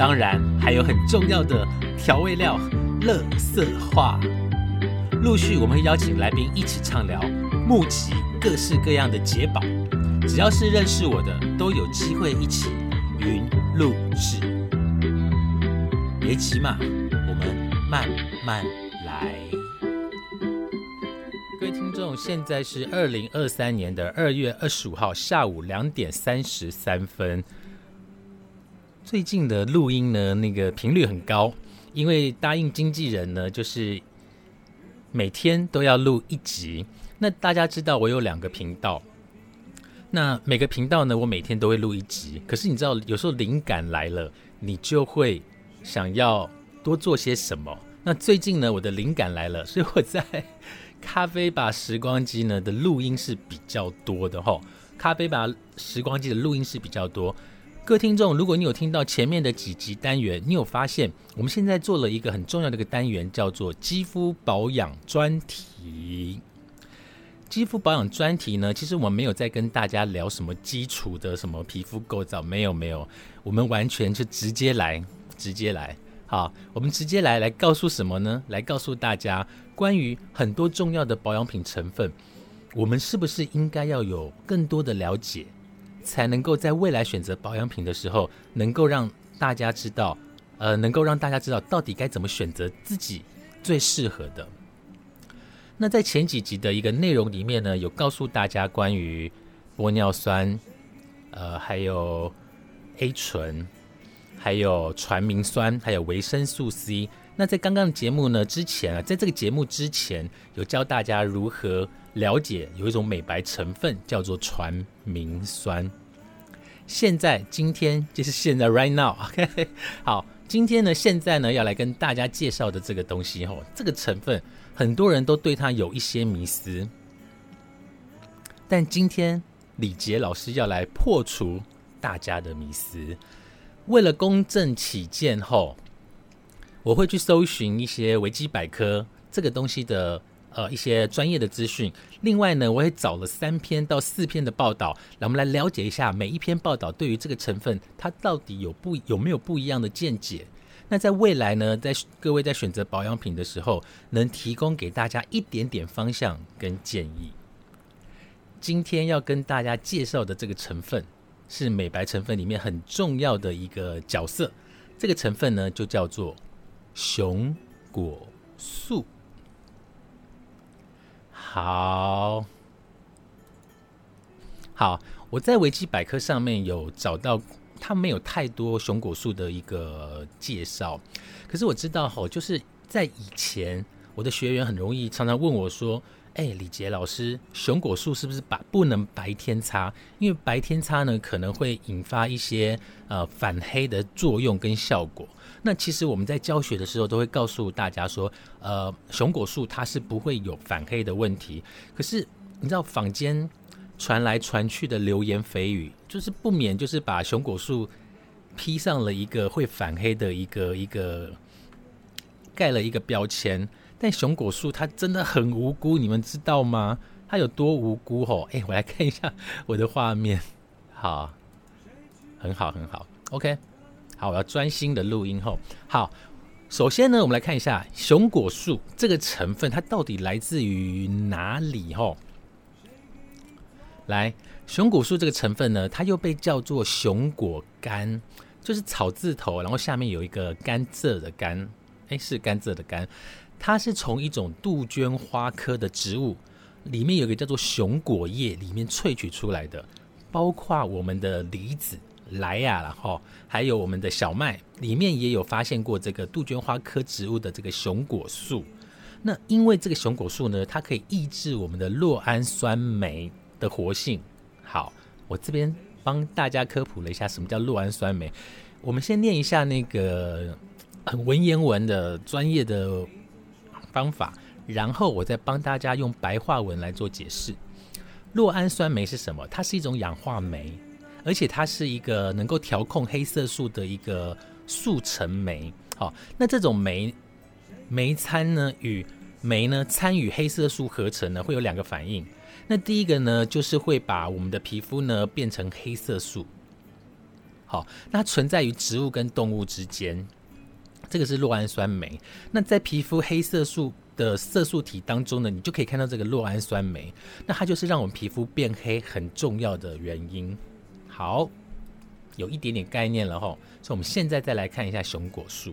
[0.00, 1.62] 当然还有很重要的
[1.98, 2.58] 调味料——
[3.04, 4.18] 乐色话。
[5.22, 7.20] 陆续我们会邀请来宾一起畅聊，
[7.68, 9.60] 募集各式各样的解宝。
[10.26, 12.70] 只要是认识我的，都有机会一起
[13.18, 13.46] 云
[13.76, 14.40] 录制。
[16.18, 18.08] 别急嘛，我们慢
[18.42, 18.64] 慢
[19.04, 19.34] 来。
[21.60, 27.44] 各位听众，现在是二零二三年的二月二十五号下午两点三十三分。
[29.10, 31.52] 最近的录音呢，那个频率很高，
[31.92, 34.00] 因为答应经纪人呢，就是
[35.10, 36.86] 每天都要录一集。
[37.18, 39.02] 那大家知道我有两个频道，
[40.12, 42.40] 那每个频道呢，我每天都会录一集。
[42.46, 45.42] 可是你知道，有时候灵感来了，你就会
[45.82, 46.48] 想要
[46.84, 47.76] 多做些什么。
[48.04, 50.24] 那最近呢，我的灵感来了，所以我在
[51.00, 54.60] 咖啡吧时光机呢的录音是比较多的哈。
[54.96, 57.34] 咖啡吧时光机的录音是比较多。
[57.90, 66.40] 各位听众，如果你有听到前面的几集单元，你有发现我们现在做了一个很重要的一个单元，叫做肌肤保养专题。
[67.48, 73.08] 肌肤保养专题呢，其实我们没有在跟大家聊什么基础的什么皮肤构造，没有没有，
[73.42, 75.04] 我们完全就直接来，
[75.36, 75.96] 直接来。
[76.26, 78.40] 好，我们直接来来告诉什么呢？
[78.46, 82.12] 来告诉大家关于很多重要的保养品成分，
[82.72, 85.44] 我们是不是应该要有更多的了解？
[86.10, 89.08] 才能够在未来选择保养品的时候，能够让
[89.38, 90.18] 大家知道，
[90.58, 93.22] 呃，能够让大家知道到底该怎么选择自己
[93.62, 94.46] 最适合的。
[95.78, 99.30] 那在前几集的一个内容里面呢，有告诉大家关于
[99.78, 100.58] 玻尿酸，
[101.30, 102.30] 呃，还有
[102.98, 103.66] A 醇，
[104.36, 107.08] 还有传明酸，还有维生素 C。
[107.36, 115.90] 那在刚刚的节目呢之前啊，在这个节目之前，有教大家如何了解有一种美白成分叫做传明酸。
[116.90, 119.68] 现在今天就是现在，right now，OK，
[120.02, 124.42] 好，今天呢，现在呢，要来跟大家介绍的这个东西，吼，这个成分
[124.74, 126.88] 很多人都对它有一些迷思，
[128.68, 129.40] 但今天
[129.76, 131.60] 李杰老师要来破除
[132.00, 133.16] 大家的迷思，
[133.86, 135.76] 为了公正起见，吼。
[136.82, 140.20] 我会去搜寻一些维基百科这个东西的
[140.50, 141.92] 呃一些专业的资讯。
[142.20, 150.46] 另外呢，我也找了三篇到四篇的报道，让我们来了解一下每一篇报道对于这个成分它到底有不有没有不一样的见解。
[150.88, 157.32] 那在未来呢，在各位在选择保养品的时候，能提供给大家一点点方向跟建议。
[158.60, 161.04] 今天要跟大家介绍的这个成分
[161.48, 164.50] 是美白成分里面很重要的一个角色，
[164.98, 166.34] 这个成分呢就叫做。
[166.92, 167.54] 熊
[167.92, 168.26] 果
[168.58, 169.06] 素，
[171.52, 172.44] 好
[174.72, 175.00] 好，
[175.30, 177.40] 我在维基百科上面有找到，
[177.80, 181.00] 它没有太多熊果树的一个介绍。
[181.48, 183.84] 可是我知道，吼，就是在以前，
[184.14, 186.00] 我的学员很容易常常问我说
[186.34, 189.92] ：“哎，李杰老师，熊果树是不是白不能白天擦？
[190.18, 195.28] 因为白天擦呢，可能会引发一些呃反黑的作用跟效果。”
[195.62, 201.62] 那其实我们在教学的时候都会告诉大家说，呃，熊果树它是不会有反黑的问题。
[201.94, 202.26] 可是
[202.60, 203.50] 你知道坊间
[203.98, 207.86] 传来传去的流言蜚语，就是不免就是把熊果树
[208.56, 211.30] 披上了一个会反黑的一个一个
[212.54, 213.68] 盖了一个标签。
[214.00, 216.98] 但熊果树它真的很无辜，你们知道吗？
[217.28, 218.24] 它有多无辜？
[218.24, 219.32] 吼， 哎，我来看一下
[219.66, 220.40] 我的画面，
[220.94, 221.32] 好，
[222.38, 223.58] 很好，很好，OK。
[224.16, 225.40] 好，我要专心的录音。
[225.40, 226.10] 后好，
[226.68, 231.94] 首先呢，我们来看一下熊果树这个成分，它到底来自于哪里？
[231.94, 232.16] 吼，
[234.06, 234.34] 来，
[234.66, 238.20] 熊果树这个成分呢，它又被叫做熊果苷，
[238.62, 241.68] 就是草字头，然后下面有一个甘蔗的甘，
[242.08, 243.08] 哎，是甘蔗的甘，
[243.60, 246.36] 它是从一种杜鹃花科的植物
[246.84, 249.84] 里面有一个叫做熊果叶里面萃取出来的，
[250.32, 251.96] 包括我们的梨子。
[252.34, 258.64] 莱雅然后还有我们的小麦里面也有发现过这个杜鹃花科植物的这个熊果素。
[259.20, 263.28] 那因为这个熊果素呢，它可以抑制我们的酪氨酸酶
[263.58, 264.20] 的活性。
[264.62, 264.92] 好，
[265.26, 265.74] 我这边
[266.04, 268.32] 帮大家科普了一下什么叫酪氨酸酶。
[268.80, 270.56] 我们先念一下那个
[271.04, 273.04] 很文言文的专业的
[273.90, 274.32] 方法，
[274.66, 277.54] 然后我再帮大家用白话文来做解释。
[278.34, 279.46] 酪氨酸酶是什么？
[279.48, 280.72] 它是一种氧化酶，
[281.24, 285.72] 而且它是一个能够调控黑色素的一个速成酶。
[285.96, 287.12] 好，那这种酶
[287.88, 289.04] 酶参呢，与
[289.40, 292.24] 酶呢参与黑色素合成呢，会有两个反应。
[292.68, 296.46] 那第一个呢，就是会把我们的皮肤呢变成黑色素。
[297.66, 300.26] 好，那存在于植物跟动物之间，
[301.10, 302.18] 这个是酪氨酸酶。
[302.50, 303.92] 那在皮肤黑色素。
[304.16, 307.10] 的色素体当中呢，你就可以看到这个酪氨酸酶，
[307.46, 310.54] 那它就是让我们皮肤变黑很重要的原因。
[311.08, 311.48] 好，
[312.36, 313.56] 有一点点概念了哈。
[313.80, 315.72] 所以我们现在再来看一下熊果树。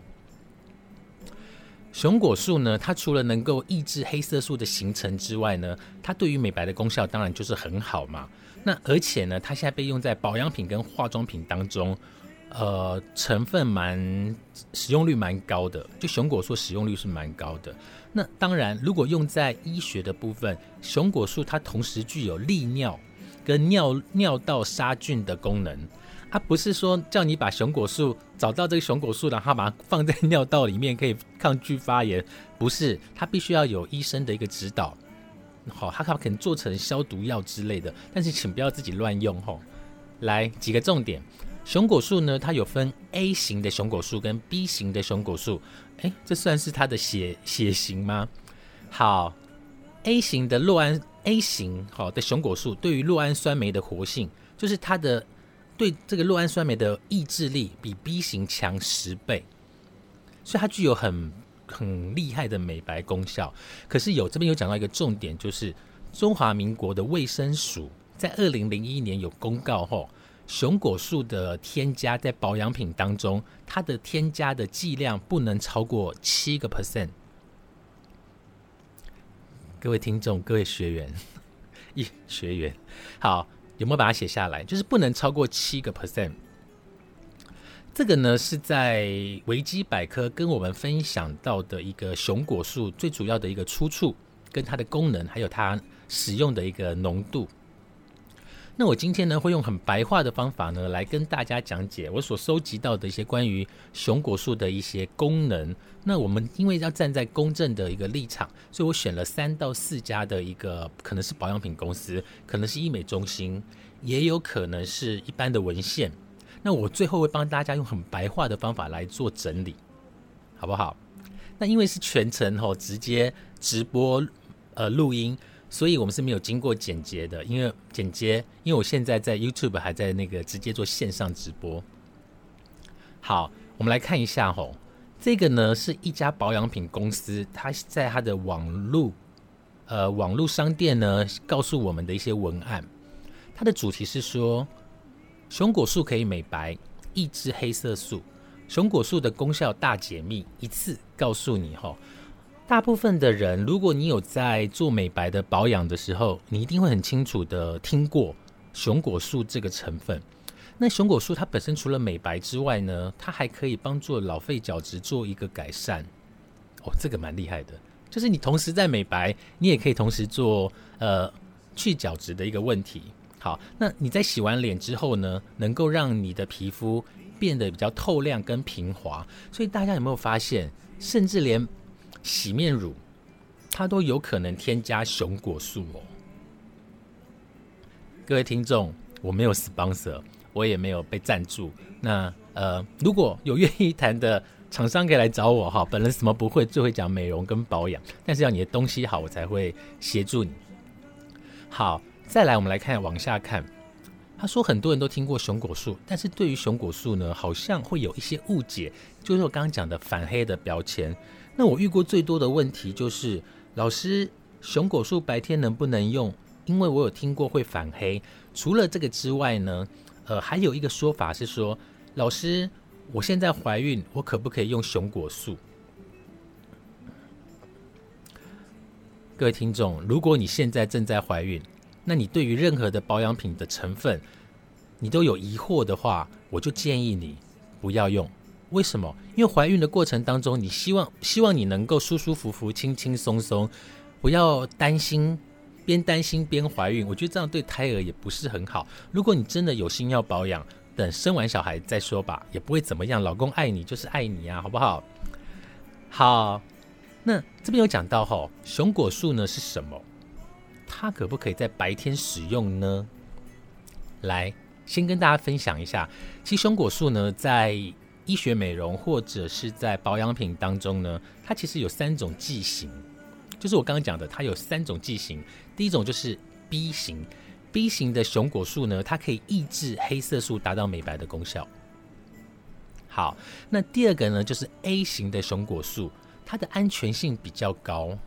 [1.92, 8.30] 熊果树呢，它除了能够抑制黑色素的形成之外呢，它对于美白的功效当然就是很好嘛。
[8.64, 11.98] 那而且呢，它现在被用在保养品跟化妆品当中。
[12.50, 14.36] 呃，成分蛮
[14.74, 17.76] 使用率蛮高的，就熊果树使用率是蛮高的。
[18.14, 23.00] 那当然，如果用在医学的部分，熊果树它同时具有利尿
[23.46, 25.78] 跟尿尿道杀菌的功能。
[26.32, 32.24] 它不是说叫你把熊果树找到这个熊果树，然后把它放在尿道里面可以抗拒发炎，
[32.58, 34.98] 不是，它必须要有医生的一个指导。
[35.70, 39.60] 好，它可可能做成消毒药之类的，但是请不要自己乱用吼。
[40.22, 41.22] 来几个重点。
[41.68, 45.62] 熊果树呢，它有分 A 型的熊果树跟 B 型的熊果树，
[45.98, 48.26] 诶，这算是它的血血型吗？
[48.90, 49.34] 好
[50.04, 55.22] ，A 型的酪氨 A 型好的熊果树对于酪氨酸酶的活性，就是它的
[55.76, 59.44] 对这个酪氨酸酶的抑制力比 B 型强十倍，
[60.46, 61.34] 所以它具有很
[61.68, 63.54] 很厉害的美白功效。
[63.90, 65.76] 可是有这边有讲到一个重点，就是
[66.14, 70.10] 中华民国的卫生署在二零零一年有公告后。
[70.48, 77.10] 熊果树的添加在保养品当中，它的添加的剂量不能超过七个 percent。
[79.80, 81.14] 各位听众，各位学员，
[81.94, 82.74] 一学员，
[83.20, 83.46] 好，
[83.78, 84.64] 有没有把它写下来？
[84.64, 86.32] 就是不能超过七个 percent。
[87.94, 89.10] 这个呢是在
[89.48, 94.16] 维基百科跟我们分享到的一个熊果树最主要的一个出处，
[94.52, 97.48] 跟它的功能，还有它使用的一个浓度。
[98.80, 105.76] 那我今天呢，会用很白话的方法呢，来跟大家讲解我所收集到的一些关于熊果树的一些功能。
[106.04, 113.64] 那我们因为要站在公正的一个立场，所以我选了三到四家的一个，可能是保养品公司，可能是医美中心，
[114.04, 116.12] 也有可能是一般的文献。
[116.62, 119.76] 那我最后会帮大家用很白话的方法来做整理，
[120.56, 120.96] 好不好？
[121.58, 124.24] 那因为是全程吼直接直播
[124.76, 125.36] 呃录音。
[125.70, 131.84] 所以我们是没有经过剪接的，因为剪接，因为我现在在 YouTube 还在那个直接做线上直播。
[133.20, 134.74] 好，我们来看一下吼，
[135.20, 139.12] 这个呢是一家保养品公司，它在它的网络
[139.88, 142.82] 呃网络商店呢告诉我们的一些文案，
[143.54, 144.66] 它的主题是说
[145.50, 146.78] 熊果树可以美白、
[147.14, 148.22] 抑制黑色素，
[148.70, 151.98] 熊果树的功效大解密，一次告诉你吼。
[152.68, 158.36] 大部分的人，如果你有在做美白的保养的时候，你一定会很清楚的听过
[158.74, 160.22] 熊果树这个成分。
[160.78, 166.04] 那熊果树它本身除了美白之外呢，它还可以帮助老废角质做一个改善。
[166.84, 167.74] 哦，这个蛮厉害的，
[168.10, 170.70] 就是你同时在美白，你也可以同时做
[171.00, 171.32] 呃
[171.74, 173.02] 去角质的一个问题。
[173.40, 177.04] 好，那你在洗完脸之后呢，能够让你的皮肤
[177.40, 179.26] 变得比较透亮跟平滑。
[179.54, 180.70] 所以大家有没有发现，
[181.00, 181.66] 甚至连
[182.28, 182.94] 洗面乳，
[183.72, 186.02] 它都有可能添加熊果素哦。
[188.26, 191.72] 各位听众，我没有 sponsor，我也没有被赞助。
[192.02, 195.86] 那呃，如果有愿意谈的厂商可以来找我哈。
[195.86, 200.52] 本人什么不会，最会讲美容跟保养，但是要你的东西好，我才会协助你。
[201.70, 203.64] 好，再来我们来看往下看。
[204.38, 208.92] 他说很多人都听过熊果树，但是对于熊果树呢，好像会有一些误解，
[209.24, 211.16] 就是我刚刚讲的反黑的标签。
[211.60, 213.42] 那我遇过最多的问题就是，
[213.74, 214.30] 老师，
[214.62, 216.32] 熊果树白天能不能用？
[216.66, 218.22] 因为我有听过会反黑。
[218.54, 219.88] 除了这个之外呢，
[220.26, 221.76] 呃，还有一个说法是说，
[222.14, 222.70] 老师，
[223.12, 225.58] 我现在怀孕，我可不可以用熊果树？
[229.36, 231.60] 各位听众，如果你现在正在怀孕，
[232.06, 234.22] 那你对于任何的保养品的成分，
[235.00, 237.36] 你都有疑惑的话，我就建议你
[237.82, 238.30] 不要用。
[238.72, 239.16] 为什么？
[239.36, 243.70] 因为怀孕的过程当中，你希望希望你能够舒舒服服、轻轻松松，
[244.22, 245.38] 不要担心，
[245.86, 247.08] 边担心边怀孕。
[247.08, 248.86] 我觉得这样对胎儿也不是很好。
[249.12, 253.22] 如果你真的有心要保养，等生完小孩再说吧，也不会怎么样。
[253.22, 255.04] 老公爱你就是爱你啊，好不好？
[256.10, 256.62] 好，
[257.24, 260.02] 那这边有讲到哈，熊果树呢是什么？
[260.88, 263.08] 它可不可以在白天使用呢？
[264.22, 264.54] 来，
[264.86, 266.10] 先跟大家分享一下，
[266.44, 267.78] 其实熊果树呢，在
[268.28, 272.92] 医学美容或者是在保养品当中呢，它其实有三种剂型，
[273.60, 275.44] 就是我刚刚讲的，它有三种剂型。
[275.76, 276.38] 第一种就是
[276.70, 277.26] B 型
[277.72, 281.68] ，B 型的熊果素呢，它可以抑制黑色素，达到美白的功效。
[283.08, 283.36] 好，
[283.70, 286.12] 那第二个呢，就是 A 型的熊果素，
[286.46, 288.18] 它的安全性比较高。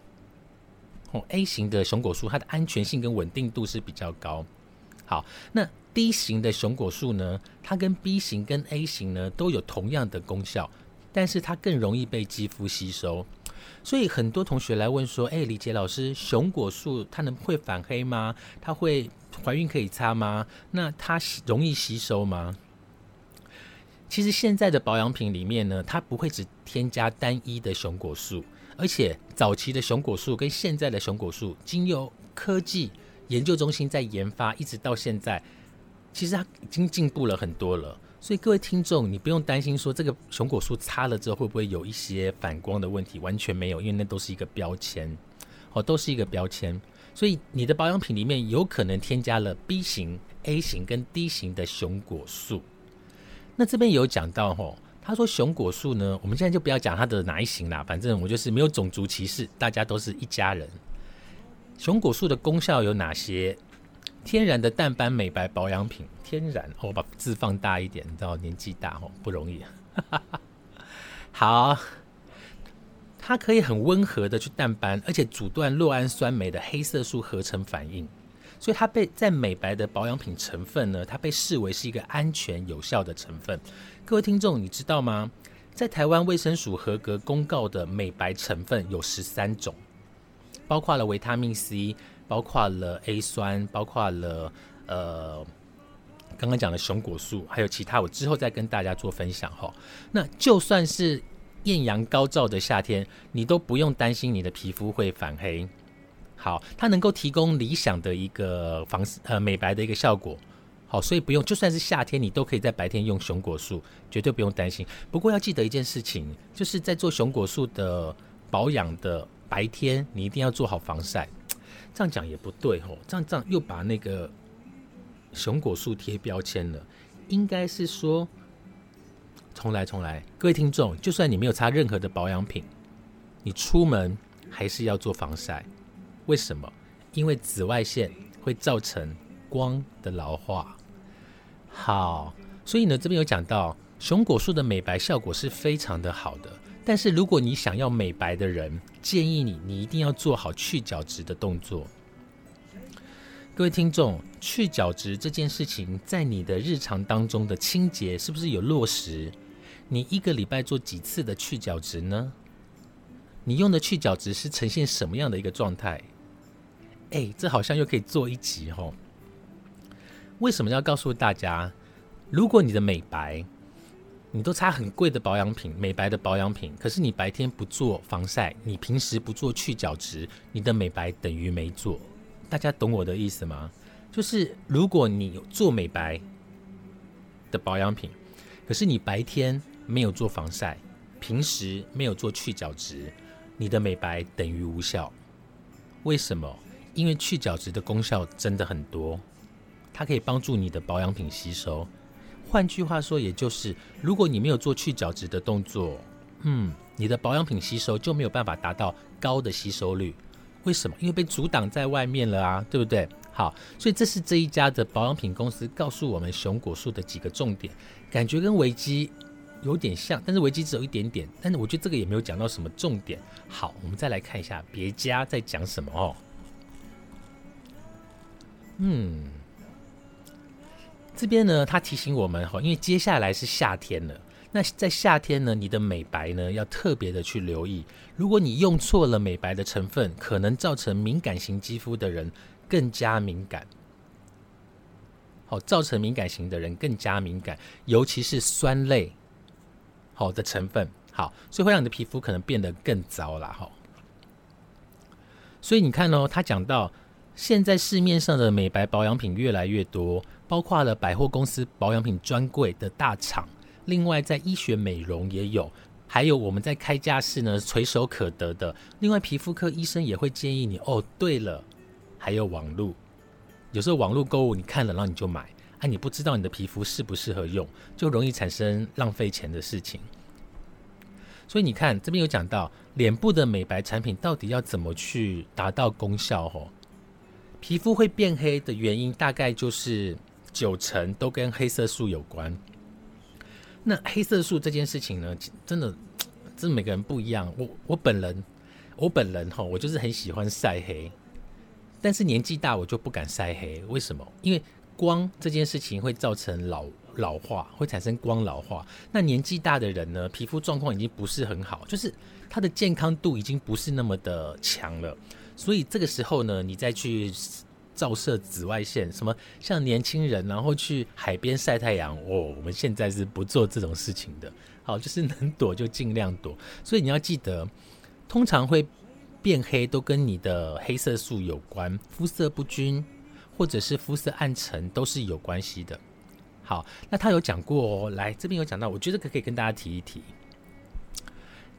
[1.12, 4.44] 哦，A 型的熊果素，它的安全性跟稳定度是比较高。
[5.04, 10.70] 好，那 D 型的熊果树呢，它跟 B 型跟 A 型呢都有同样的功效，
[11.12, 13.26] 但是它更容易被肌肤吸收。
[13.82, 18.34] 所以很多同学来问说：“哎，李杰老师，熊果树它能会反黑吗？
[18.60, 19.10] 它会
[19.44, 20.46] 怀孕可以擦吗？
[20.70, 22.56] 那它容易吸收吗？”
[24.08, 28.44] 其实现在的保养品里面呢，它不会只添加单一的熊果树，
[28.76, 32.90] 而且早期的熊果树跟现在的熊果树，经由科技
[33.28, 35.40] 研究中心在研发，一直到现在，
[36.12, 37.98] 其实它已经进步了很多了。
[38.20, 45.16] 所以各位听众，你不用担心说这个熊果树擦了之后会不会有一些反光的问题，完全没有，因为那都是一个标签，
[45.72, 46.78] 哦，都是一个标签。
[47.14, 52.60] 所以你的保养品里面有可能添加了 B 型、A 型跟 D 型的熊果树。
[53.56, 60.68] 那这边有讲到吼，他说熊果树呢，我们现在就不要讲它的哪一型啦，反正我就是没有种族歧视，大家都是一家人。
[61.78, 63.56] 熊果树的功效有哪些？
[64.24, 66.68] 天然的淡斑美白保养品，天然。
[66.80, 69.62] 我把字放大一点，你知道年纪大哦，不容易。
[71.32, 71.76] 好，
[73.18, 78.06] 它可以很温和的去淡斑，而且阻断酪氨酸酶的黑色素合成反应，
[78.58, 83.58] 所以它被在美白的保养品成分呢，它被视为是一个安全有效的成分。
[84.04, 85.30] 各位听众，你知道吗？
[85.72, 89.74] 在台湾卫生署合格公告的美白成分有十三种，
[90.70, 91.96] 包括了维他命 C。
[92.30, 94.52] 包括了 A 酸，包括了
[94.86, 95.44] 呃，
[96.38, 99.74] 刚刚讲的熊果素，还有其他，我之后再跟大家做分享哈。
[100.12, 101.20] 那就算是
[101.64, 105.68] 艳阳高照的夏天，你都不用担心你的皮肤会反黑。
[106.36, 110.36] 好，它能够提供理想的一个防呃美白的一个效果。
[110.86, 114.86] 好，所以不用，就算是夏天，你都可以在白天用熊果素，绝对不用担心。
[115.10, 118.14] 不过要记得一件事情，就是在做熊果素的
[118.52, 121.28] 保养的白天，你一定要做好防晒。
[121.92, 124.30] 这样讲也不对吼，这样这样又把那个
[125.32, 126.80] 熊果树贴标签了。
[127.28, 128.26] 应该是说，
[129.54, 132.64] 重来重来，各位听众，就算你没有擦任何的保养品，
[133.42, 134.16] 你出门
[134.48, 135.64] 还是要做防晒。
[136.26, 136.72] 为什么？
[137.12, 139.14] 因为紫外线会造成
[139.48, 140.76] 光的老化。
[141.68, 142.32] 好，
[142.64, 146.50] 所以呢，这边有讲到熊果树的美白效果是非常的好的。
[146.90, 151.86] 但是如果你想要美白的人，建议你你一定要做好去角质的动作。
[153.54, 159.30] 各位听众，去角质这件事情在你的日常当中的清洁是不是有落实？
[159.86, 162.32] 你一个礼拜做几次的去角质呢？
[163.44, 166.02] 你用的去角质是呈现什么样的一个状态？
[167.12, 168.92] 哎，这好像又可以做一集哦。
[170.40, 171.72] 为什么要告诉大家？
[172.32, 173.44] 如果你的美白，
[174.32, 181.98] 你都擦很贵的保养品，美白的保养品，可是你白天不做防晒，你平时不做去角质，你的美白等于没做。
[182.48, 183.70] 大家懂我的意思吗？
[184.12, 186.20] 就是如果你做美白
[187.50, 188.08] 的保养品，
[188.68, 190.78] 可是你白天没有做防晒，
[191.18, 193.12] 平时没有做去角质，
[193.56, 195.12] 你的美白等于无效。
[196.04, 196.56] 为什么？
[196.94, 199.18] 因为去角质的功效真的很多，
[199.92, 201.86] 它可以帮助你的保养品吸收。
[202.50, 205.96] 换句话说，也就是如果你没有做去角质的动作，
[206.42, 210.12] 嗯，你的保养品吸收就没有办法达到高的吸收率。
[210.64, 210.96] 为什么？
[210.98, 213.08] 因为被阻挡在外面了啊，对不对？
[213.32, 217.72] 好，所以这是这一家的保养品公司告诉我们熊果树的几个重点，
[218.10, 219.10] 感觉跟维基
[219.62, 221.28] 有点像，但是维基只有一点点。
[221.40, 223.20] 但是我觉得这个也没有讲到什么重点。
[223.48, 226.16] 好，我们再来看一下别家在讲什么哦。
[228.78, 229.39] 嗯。
[231.20, 234.18] 这边呢，他提醒我们哈，因为接下来是夏天了。
[234.52, 237.84] 那在夏天呢，你的美白呢要特别的去留意。
[238.16, 242.32] 如果你用错了美白的成分，可能造成敏感型肌肤的人
[242.66, 243.66] 更加敏感。
[245.44, 249.12] 好，造成敏感型的人更加敏感，尤其是酸类
[250.14, 250.88] 好的成分。
[251.12, 253.70] 好，所以会让你的皮肤可能变得更糟了哈。
[255.60, 256.90] 所以你看哦，他讲到。
[257.40, 263.48] 现在市面上的美白保养品越来越多，包括了百货公司保养品专柜的大厂，
[263.86, 265.72] 另外在医学美容也有，
[266.06, 268.76] 还有我们在开架式呢垂手可得的。
[268.98, 271.02] 另外皮肤科医生也会建议你哦。
[271.18, 271.64] 对了，
[272.18, 272.92] 还有网络，
[273.72, 277.66] 有时候网络购物你看了然后你就买，哎，你不知道你的皮肤适不适合用，
[277.96, 279.98] 就容易产生浪费钱的事情。
[281.48, 286.68] 所以你看这边有讲到脸部的美白产品到底要怎么去达到功效哦。
[287.60, 290.16] 皮肤会变黑的原因，大概就是
[290.52, 292.56] 九成都跟黑色素有关。
[293.84, 295.94] 那黑色素这件事情呢，真的，
[296.56, 297.52] 这每个人不一样。
[297.56, 298.44] 我我本人，
[298.96, 301.10] 我本人哈，我就是很喜欢晒黑，
[302.00, 303.82] 但是年纪大我就不敢晒黑。
[303.88, 304.26] 为什么？
[304.42, 304.62] 因为
[304.96, 306.84] 光这件事情会造成老
[307.16, 308.86] 老化，会产生光老化。
[309.10, 312.12] 那年纪大的人呢，皮肤状况已经不是很好，就是
[312.50, 315.16] 他的健康度已经不是那么的强了。
[315.60, 317.30] 所以这个时候呢，你再去
[317.94, 324.50] 照射紫外线，什么像年轻人然后去海边晒太阳，哦，我们现在是不做这种事情的。
[324.82, 326.56] 好，就是能躲就尽量躲。
[326.82, 327.68] 所以你要记得，
[328.26, 328.86] 通常会
[329.42, 333.04] 变黑都跟你的黑色素有关，肤色不均
[333.58, 336.00] 或者是肤色暗沉都是有关系的。
[336.62, 340.22] 好，那他有讲过哦，来这边有讲到，我觉得可可以跟大家提一提。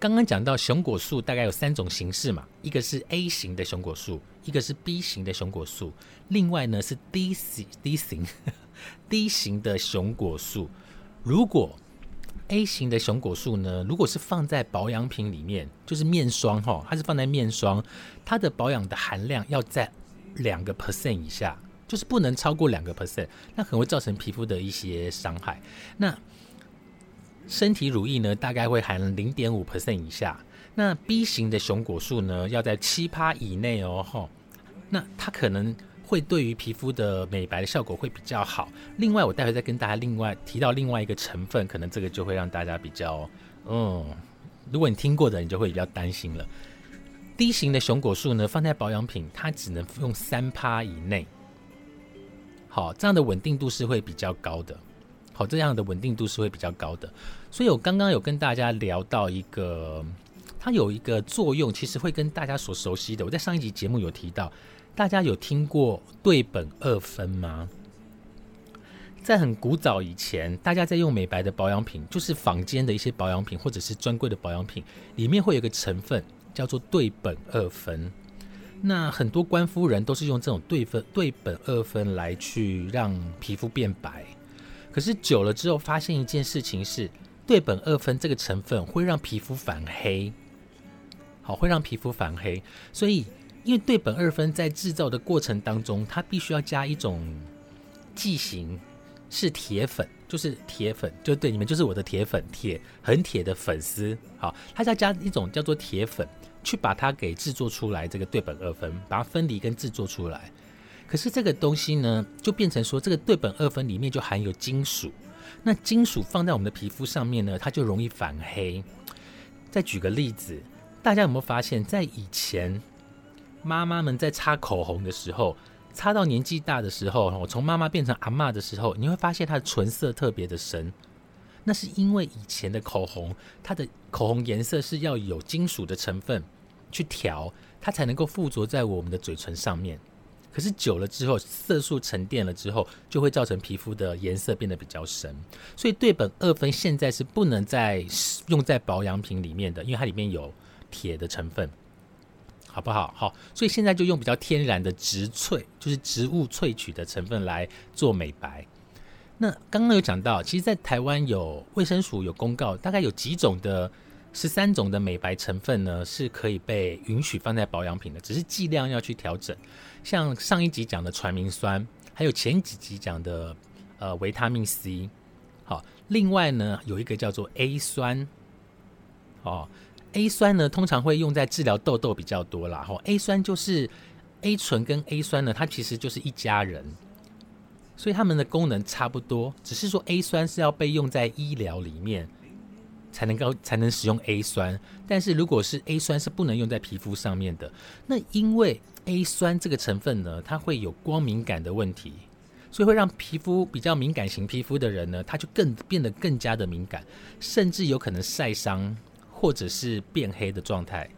[0.01, 5.93] 刚刚讲到熊果素大概有三种形式嘛，一个是 A 型的熊果素，一个是 B 型的熊果素，
[6.29, 8.25] 另外呢是 D 型 D 型
[9.07, 10.67] D 型的熊果素。
[11.21, 11.77] 如果
[12.47, 17.83] A 型的熊果素呢，如果是放在保养品里面，就是面霜哈，它是放在面霜，
[18.25, 19.87] 它的保养的含量要在
[20.37, 21.55] 两个 percent 以下，
[21.87, 25.61] 就是不能超过两个 percent，那可能会造成皮肤的一些伤害。
[25.97, 26.17] 那
[27.51, 30.39] 身体乳液呢，大概会含零点五 percent 以下。
[30.73, 34.29] 那 B 型的熊果素呢，要在七趴以内哦，吼。
[34.89, 38.69] 那它可能会对于皮肤的美白的效果会比较好。
[38.95, 43.29] 另外，我待会再跟大家另外提到另外一个成分，可能这个就会让大家比较，
[43.67, 44.05] 嗯，
[44.71, 46.47] 如果你听过的，你就会比较担心了。
[47.35, 51.27] D 型的熊果素呢，放在保养品，它只能用三趴以内。
[52.69, 54.77] 好，这样的稳定度是会比较高的。
[55.33, 57.11] 好，这样的稳定度是会比较高的。
[57.51, 60.03] 所以我刚刚有跟大家聊到一个，
[60.57, 63.25] 它有一个作用，其实会跟大家所熟悉的。
[63.25, 64.49] 我在上一集节目有提到，
[64.95, 67.67] 大家有听过对苯二酚吗？
[69.21, 74.81] 在很古早以前，大家在用美白的保养品，就是坊间的一些保养品或者是专柜的保养品，
[75.17, 78.09] 里面会有个成分叫做对苯二酚。
[78.81, 84.25] 那很多官夫人都是用这种对分对苯二酚来去让皮肤变白。
[84.89, 87.09] 可是久了之后，发现一件事情是。
[87.51, 90.31] 对苯二酚这个成分会让皮肤反黑，
[91.41, 92.63] 好，会让皮肤反黑。
[92.93, 93.25] 所以，
[93.65, 97.21] 因为对苯二酚在制造的过程当中，它必须要加一种
[98.15, 98.79] 剂型，
[99.29, 104.17] 是铁粉，就是铁粉，就对你们就是我的铁粉，铁很铁的粉丝。
[104.37, 106.25] 好，它要加一种叫做铁粉，
[106.63, 108.07] 去把它给制作出来。
[108.07, 110.49] 这个对苯二酚把它分离跟制作出来。
[111.05, 115.11] 可是这个东西呢，就变成说，这个对苯二酚里面就含有金属。
[115.63, 118.83] 那金属放在我们的皮肤上面呢，它就容易反黑。
[119.69, 120.61] 再举个例子，
[121.03, 122.81] 大家有没有发现，在以前
[123.61, 125.55] 妈妈们在擦口红的时候，
[125.93, 130.91] 擦到年纪大的时候，我从妈妈变成阿妈的时候，你会发现她的唇色特别的深。
[131.63, 136.43] 那是因为以前的口红，它的口红颜色是要有金属的成分
[136.91, 139.99] 去调，它才能够附着在我们的嘴唇上面。
[140.53, 145.35] 可是久了之后，色素沉淀了之后，就会造成皮肤的颜色变得比较深。
[145.75, 148.05] 所以对苯二酚现在是不能再
[148.47, 150.53] 用在保养品里面的，因为它里面有
[150.89, 151.69] 铁的成分，
[152.67, 153.13] 好不好？
[153.15, 158.65] 好，所以现在就用比较天然的植萃，就是植物萃取的成分来做美白。
[159.37, 163.91] 那刚刚有讲到，其实，在台湾有卫生署有公告，大概有几种的。
[164.33, 169.55] 十三种的美白成分呢，是可以被允许放在保养品的，只是剂量要去调整。
[170.03, 173.55] 像上一集讲的传明酸，还有前几集讲的
[173.99, 175.09] 呃维他命 C。
[175.65, 178.27] 好，另外呢有一个叫做 A 酸。
[179.43, 179.67] 哦
[180.13, 182.83] ，A 酸呢通常会用在治疗痘痘比较多啦。
[182.83, 183.89] 吼，A 酸就是
[184.41, 186.85] A 醇跟 A 酸呢，它其实就是一家人，
[187.97, 192.29] 所以它们的功能差不多，只是说 A 酸是要被用在医疗里面。
[193.11, 197.71] 才能够才能使用 A 酸，但是如果是 A 酸是不能用在皮肤上面的。
[198.07, 202.13] 那因为 A 酸这个成分呢，它会有光敏感的问题，
[202.71, 207.03] 所以会让皮肤比较敏感型皮肤的人呢，他就更变得更加的敏感，
[207.39, 208.95] 甚至有可能晒伤
[209.29, 211.09] 或者是变黑的状态。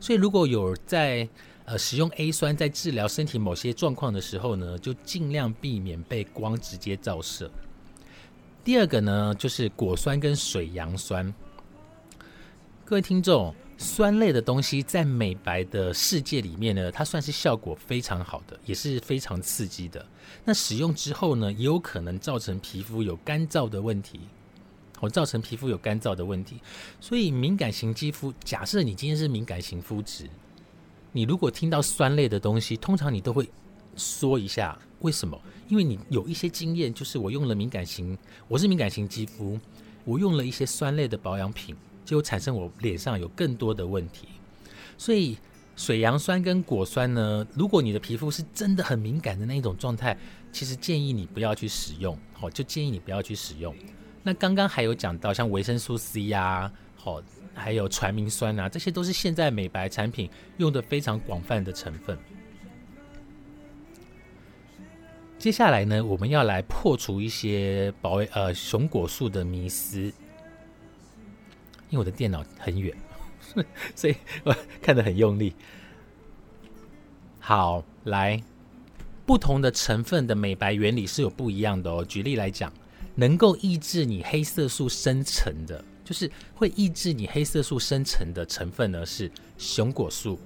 [0.00, 1.28] 所以如果有在
[1.64, 7.50] 呃，使用 A 酸在治疗身体某些状况的时候呢，就尽量避免被光直接照射。
[8.64, 11.32] 第二个呢，就是果酸跟水杨酸。
[12.84, 20.04] 各位听众，酸类的东西在美白的世界里面呢，它算是效果非常好的，也是非常刺激的。
[20.44, 24.20] 那使用之后呢，也有可能造成皮肤有干燥的问题。
[25.00, 26.60] 我造成皮肤有干燥的问题，
[27.00, 30.28] 所以敏感型肌肤，假设你今天是敏感型肤质，
[31.12, 33.48] 你如果听到酸类的东西，通常你都会
[33.98, 35.38] 说一下为什么？
[35.68, 39.58] 因为你有一些经验，就是我用了敏感型，我是敏感型肌肤，
[40.04, 44.28] 我用了一些酸类的保养品，就产生我脸上有更多的问题。
[44.96, 45.36] 所以
[45.76, 50.16] 水杨酸跟果酸呢，如果你的皮肤是真的很敏感的那一种状态，
[50.50, 53.74] 其实建议你不要去使用，好，就建议你不要去使用。
[54.22, 57.22] 那刚刚还有讲到像维生素 C 呀，好，
[57.54, 62.18] 还有传明酸啊，这些都是现在美白产品用的非常广泛的成分。
[65.38, 70.00] 接下来呢，我们要来破除一些保呃熊果素的迷思。
[71.90, 72.94] 因为我的电脑很远，
[73.94, 75.54] 所以我看得很用力。
[77.38, 78.42] 好，来，
[79.24, 82.04] 不同的成分的美白原理是有不一样的哦。
[82.04, 82.72] 举例来讲。
[83.14, 90.38] 能够抑制你黑色素生成的，就是会抑制你黑色素生成的成分呢，是熊果素、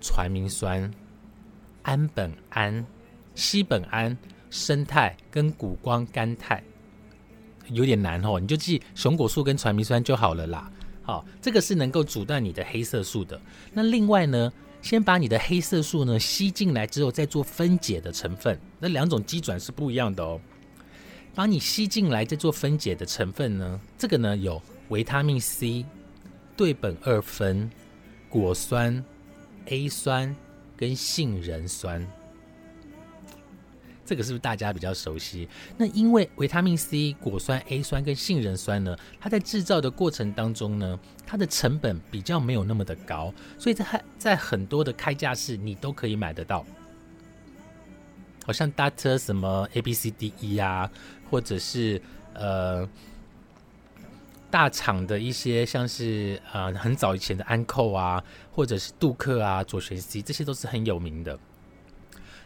[0.00, 0.92] 传明酸、
[1.82, 2.84] 氨苯胺、
[3.34, 4.16] 西苯胺、
[4.50, 6.62] 生态跟谷胱甘肽。
[7.70, 10.70] 有点难哦，你就记熊果素跟传明酸就好了啦。
[11.02, 13.40] 好，这个是能够阻断你的黑色素的。
[13.72, 20.40] 那另外呢，先把你的黑色素呢吸进来之后，再做分解的成分，那两种基转是不一样的哦。
[21.34, 23.80] 把你吸进来再做分解的成分呢？
[23.98, 25.84] 这个呢有维他命 C、
[26.56, 27.70] 对苯二酚、
[28.28, 29.02] 果酸、
[29.66, 30.34] A 酸
[30.76, 32.06] 跟杏仁酸。
[34.04, 35.48] 这个是不是大家比较熟悉？
[35.76, 46.64] 那因为维他命 C、果酸、A 酸跟杏仁酸呢，它在制造的过程当中呢，它的成本比较没有那么的高，所以在在很多的开架式你都可以买得到。
[48.44, 50.90] 好像 Doctor 什么 A B C D E 啊，
[51.30, 52.00] 或者是
[52.34, 52.86] 呃
[54.50, 61.38] 大厂的一些像是呃很早以前的安扣啊，或者是杜克啊、左旋 C，这些都是很有名的。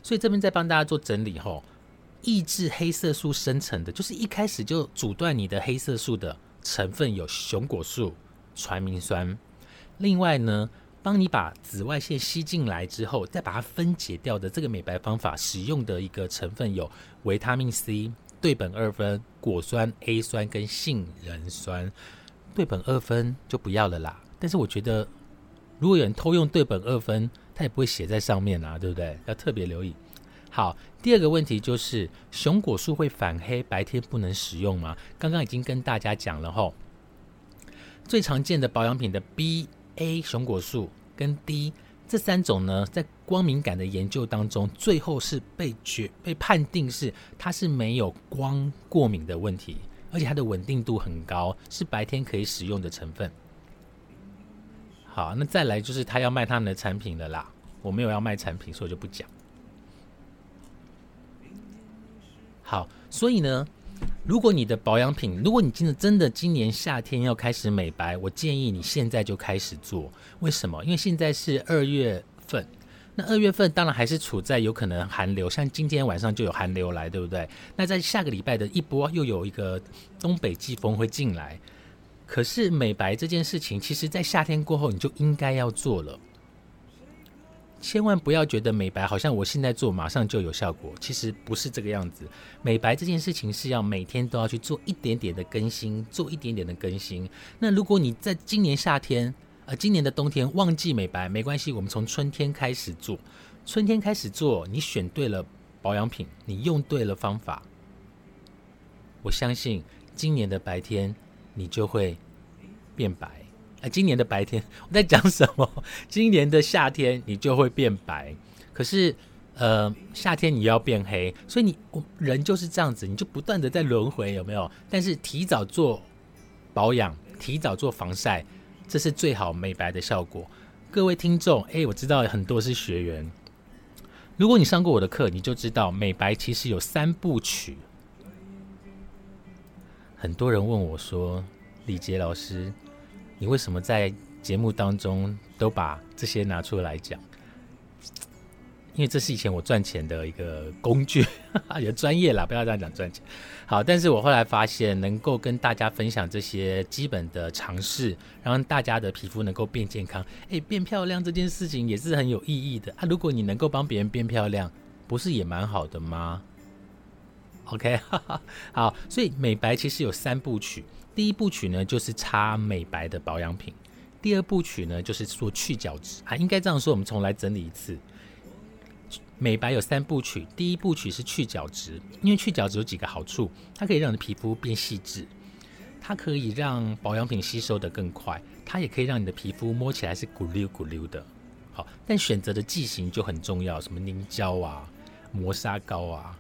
[0.03, 1.63] 所以这边再帮大家做整理吼，
[2.23, 8.15] 抑制黑色素生成的，就是一开始就阻断你的黑色素的成分有熊果素、
[8.55, 9.39] 传明酸。
[9.99, 10.69] 另外呢。
[11.01, 16.91] 帮你把紫外线吸进来之后，再把它分解掉的这个美白方法，使用的一个成分有
[17.23, 21.91] 维他命 C、对苯二酚、果酸 A 酸跟杏仁酸。
[22.53, 24.21] 对苯二酚就不要了啦。
[24.41, 25.07] 但是我觉得，
[25.79, 29.18] 如果有人偷用对苯二酚，它也不会写在上面啊，对不对？
[29.27, 29.92] 要特别留意。
[30.49, 34.97] 好，第二个问题就是熊果素会反黑，白天不能使用吗？
[35.18, 36.73] 刚刚已经跟大家讲了吼，
[38.05, 39.68] 最常见的保养品的 B。
[39.97, 41.73] A 熊果素跟 D
[42.07, 49.79] 这三种呢，在光敏感的研究当中，最后是被决被判定是它是没有光过敏的问题，
[50.12, 53.29] 而且它的稳定度很高，是白天可以使用的成分。
[55.18, 57.44] 好，那再来就是他要卖他们的产品了啦，
[57.83, 59.28] 我没有要卖产品，所以我就不讲。
[62.62, 63.66] 好，所以呢。
[64.24, 70.09] 如果你的保养品，如果你真的真的今年夏天要开始美白，我建议你现在就开始做。
[70.38, 70.85] 为什么？
[70.85, 72.64] 因为现在是二月份，
[73.16, 77.48] 那二月份当然还是处在有可能寒流，像今天晚上就有寒流来，对不对？
[77.74, 79.83] 那在下个礼拜的一波又有一个
[80.20, 81.59] 东北季风会进来。
[82.29, 86.21] 可是美白这件事情，其实在夏天过后你就应该要做了。
[87.81, 92.29] 千万不要觉得美白好像我现在做马上就有效果，其实不是这个样子。
[92.61, 97.29] 美白这件事情是要每天都要去做一点点的更新，做一点点的更新。
[97.59, 99.33] 那如果你在今年夏天，
[99.64, 103.19] 呃，今年的冬天忘记美白没关系，我们从春天开始做。
[103.64, 105.45] 春天开始做，你选对了
[105.81, 107.62] 保养品，你用对了方法，
[109.23, 109.83] 我相信
[110.14, 111.14] 今年的白天
[111.59, 112.16] 你就会
[112.94, 113.29] 变白。
[113.81, 115.85] 哎，今年的白天 我在讲什么？
[116.09, 118.35] 今年的夏天你就会变白，
[118.73, 119.14] 可是
[119.55, 121.77] 呃，夏天你要变黑，所以你
[122.18, 124.71] 人就是这样子，你就不断的在轮回，有没有？
[124.88, 126.03] 但是提早做
[126.73, 128.44] 保养，提早做防晒，
[128.87, 130.49] 这是最好美白的效果。
[130.90, 133.31] 各位听众，哎，我知道很多是学员，
[134.37, 137.77] 如果你上过我的课，你就知道美白其实有三部曲。
[140.18, 141.42] 很多人问我说
[141.87, 142.72] ：“李杰老师。”
[143.38, 147.18] 你为什么在节目当中都把这些拿出来讲？
[148.96, 151.24] 因为这是以前我赚钱的一个工具，
[151.81, 153.22] 也专业啦，不要这样讲赚钱。
[153.64, 163.07] 好，但是我后来发现，能够跟大家分享这些基本的常识，让大家的皮肤能够变健康，诶，变漂亮这件事情也是很有意义的啊。
[163.09, 164.68] 如果你能够帮别人变漂亮，
[165.07, 166.42] 不是也蛮好的吗
[167.70, 168.00] ？OK，
[168.72, 173.72] 好，所以美白其实有三部曲，第一部曲呢就是擦美白的保养品，
[174.20, 177.98] 第二部曲呢就是做去角质啊，应该这样说，我们重来整理一次。
[179.40, 185.26] 美白有三部曲，第一部曲是去角质，因为去角质有几个好处，它可以让你的皮肤变细致，
[186.00, 191.24] 它可以让保养品吸收的更快，它也可以让你的皮肤摸起来是咕溜咕溜的。
[191.72, 194.88] 好，但选择的剂型就很重要，什么凝胶啊、
[195.31, 196.38] 磨砂膏啊、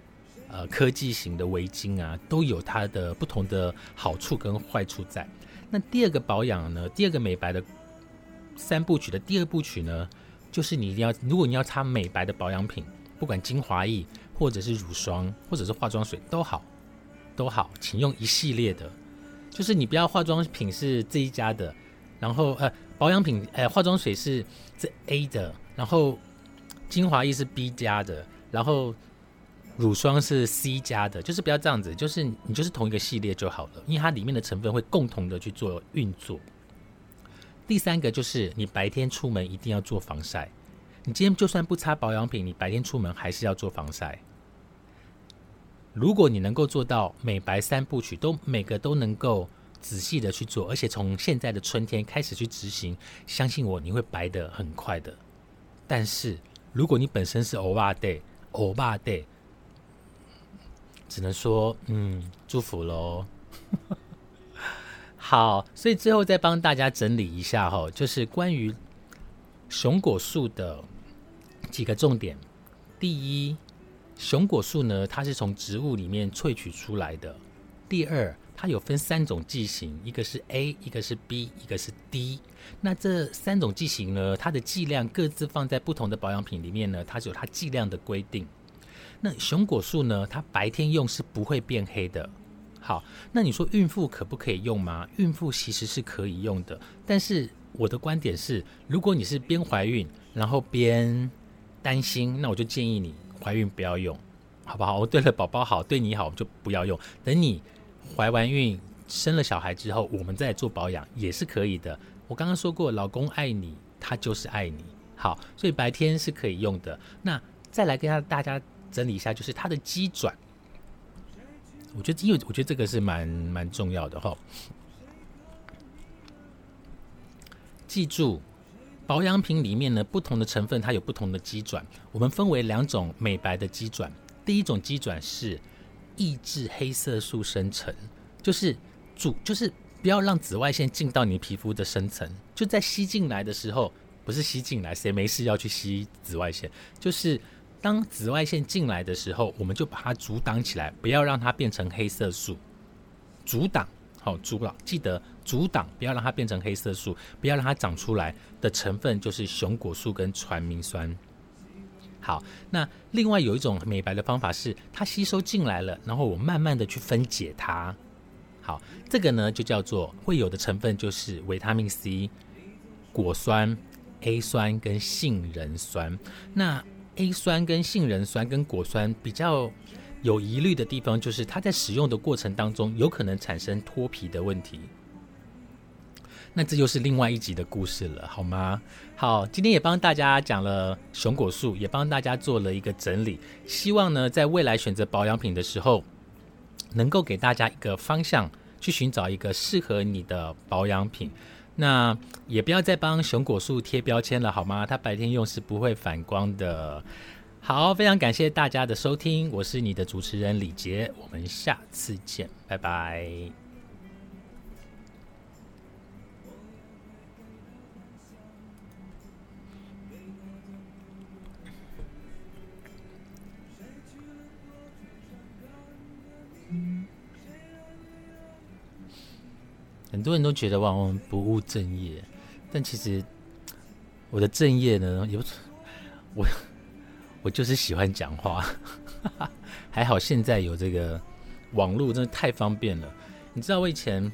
[0.50, 5.28] 呃科技型的围巾啊，都有它的不同的好处跟坏处在。
[5.70, 7.62] 那第二个保养呢，第二个美白的
[8.56, 10.08] 三部曲的第二部曲呢？
[10.50, 12.82] 就是你一定要，如果你要擦美白的保养品，
[13.18, 16.64] 不管精华液或者是乳霜或者是化妆水都好，
[17.36, 18.90] 都好，请用一系列的。
[19.50, 21.72] 就是你不要化妆品是这一家的，
[22.18, 24.44] 然后呃保养品呃化妆水是
[24.78, 26.18] 这 A 的，然后
[26.88, 28.94] 精华液是 B 加的，然后
[29.78, 36.38] 乳霜是 C 加的，就是不要这样子，就是你就是同一个系列就好了，因为它里面的成分会共同的去做运作。
[37.66, 40.50] 第三个就是你白天出门一定要做防晒。
[41.04, 44.20] 你今天就算不擦保养品，你白天出门还是要做防晒。
[45.94, 49.48] 如果你能够做到美白三部曲，都每个都能够
[49.80, 52.96] 仔细的去做，而且从现在的春天开始去执行，
[53.28, 55.16] 相信我，你会白的很快的。
[55.86, 56.36] 但是
[56.72, 58.20] 如果你本身是欧巴 day，
[58.52, 59.24] 欧巴 day，
[61.08, 63.24] 只能说嗯，祝福喽。
[65.16, 68.74] 好，所以最后再帮大家整理一下哈，就是关于
[69.68, 70.82] 熊果树的
[71.70, 72.36] 几个重点。
[72.98, 73.56] 第一，
[74.16, 77.34] 熊果树呢，它是从植物里面萃取出来的。
[77.88, 82.40] 第二，它有分三种剂型，一个是 A，一个是 B，一个是 D。
[82.80, 88.46] 那这三种剂型呢，它的剂量各自放在不同的保养品里面呢，它是有它剂量的规定。
[89.20, 92.28] 那熊果树呢，它白天用是不会变黑的。
[92.80, 93.02] 好，
[93.32, 95.06] 那你说孕妇可不可以用吗？
[95.16, 101.30] 孕妇其实是可以用的，但是我的观点是，如果你是边怀孕然后边
[101.82, 104.16] 担心，那我就建议你怀孕不要用，
[104.64, 104.98] 好不好？
[105.00, 106.98] 我对了宝宝好，对你好我就不要用。
[107.24, 107.60] 等你
[108.16, 111.98] 怀完孕生了小孩之后，我们再做保养也是可以的。
[112.26, 114.84] 我刚刚说过，老公爱你，他就是爱你。
[115.16, 116.98] 好，所以白天是可以用的。
[117.20, 120.36] 那再来跟大家整理一下，就是它的鸡转。
[121.96, 124.36] 我觉得，因为我觉得这个是蛮蛮重要的哈。
[127.86, 128.40] 记住，
[129.06, 131.84] 保养品里面呢，不同的成分它有不同的基转。
[132.12, 134.12] 我们分为两种美白的基转。
[134.44, 135.58] 第一种基转是
[136.16, 137.92] 抑制黑色素生成，
[138.42, 138.76] 就是
[139.16, 139.72] 主就是
[140.02, 142.30] 不要让紫外线进到你皮肤的深层。
[142.54, 143.92] 就在吸进来的时候，
[144.24, 146.70] 不是吸进来，谁没事要去吸紫外线？
[147.00, 147.40] 就是。
[147.80, 152.56] 当紫外线进来的时候，我们就把它阻挡起来，不要让它变成黑色素。
[153.44, 153.88] 阻挡，
[154.20, 161.16] 好，阻挡，记得阻挡，不要让它变成黑色素，不要让它长出来的成分就是熊果素跟传明酸。
[162.20, 167.94] 好，那另外有一种美白的方法是，它吸收进来了，然后我慢慢的去分解它。
[168.60, 172.28] 好，这个呢就叫做会有的成分就是维他命 C、
[173.12, 173.74] 果酸、
[174.20, 176.18] A 酸跟杏仁酸。
[176.52, 176.84] 那
[177.18, 179.70] A 酸跟杏仁酸跟果酸比较
[180.22, 184.80] 有疑虑的地方，就是它在使用的过程当中有可能产生脱皮的问题。
[186.54, 188.80] 那这就是另外一集的故事了，好吗？
[189.16, 193.38] 好，今天也帮大家讲了熊果树，也帮大家做了一个整理。
[193.66, 196.04] 希望呢，在未来选择保养品的时候，
[196.94, 198.50] 能够给大家一个方向，
[198.80, 201.30] 去寻找一个适合你的保养品。
[201.80, 204.84] 那也不要再帮熊果树贴标签了，好吗？
[204.84, 207.00] 它白天用是不会反光的。
[207.60, 213.67] 好，非常感谢大家的收听，我是你的主持人李杰，我们下次见，拜拜。
[230.10, 232.22] 很多人都觉得哇，我们不务正业，
[232.72, 233.22] 但其实
[234.30, 235.42] 我的正业呢，有
[236.34, 236.46] 我
[237.42, 238.64] 我就是喜欢讲话，
[239.90, 241.20] 还好现在有这个
[241.72, 243.12] 网络，真的太方便了。
[243.52, 244.30] 你知道我以前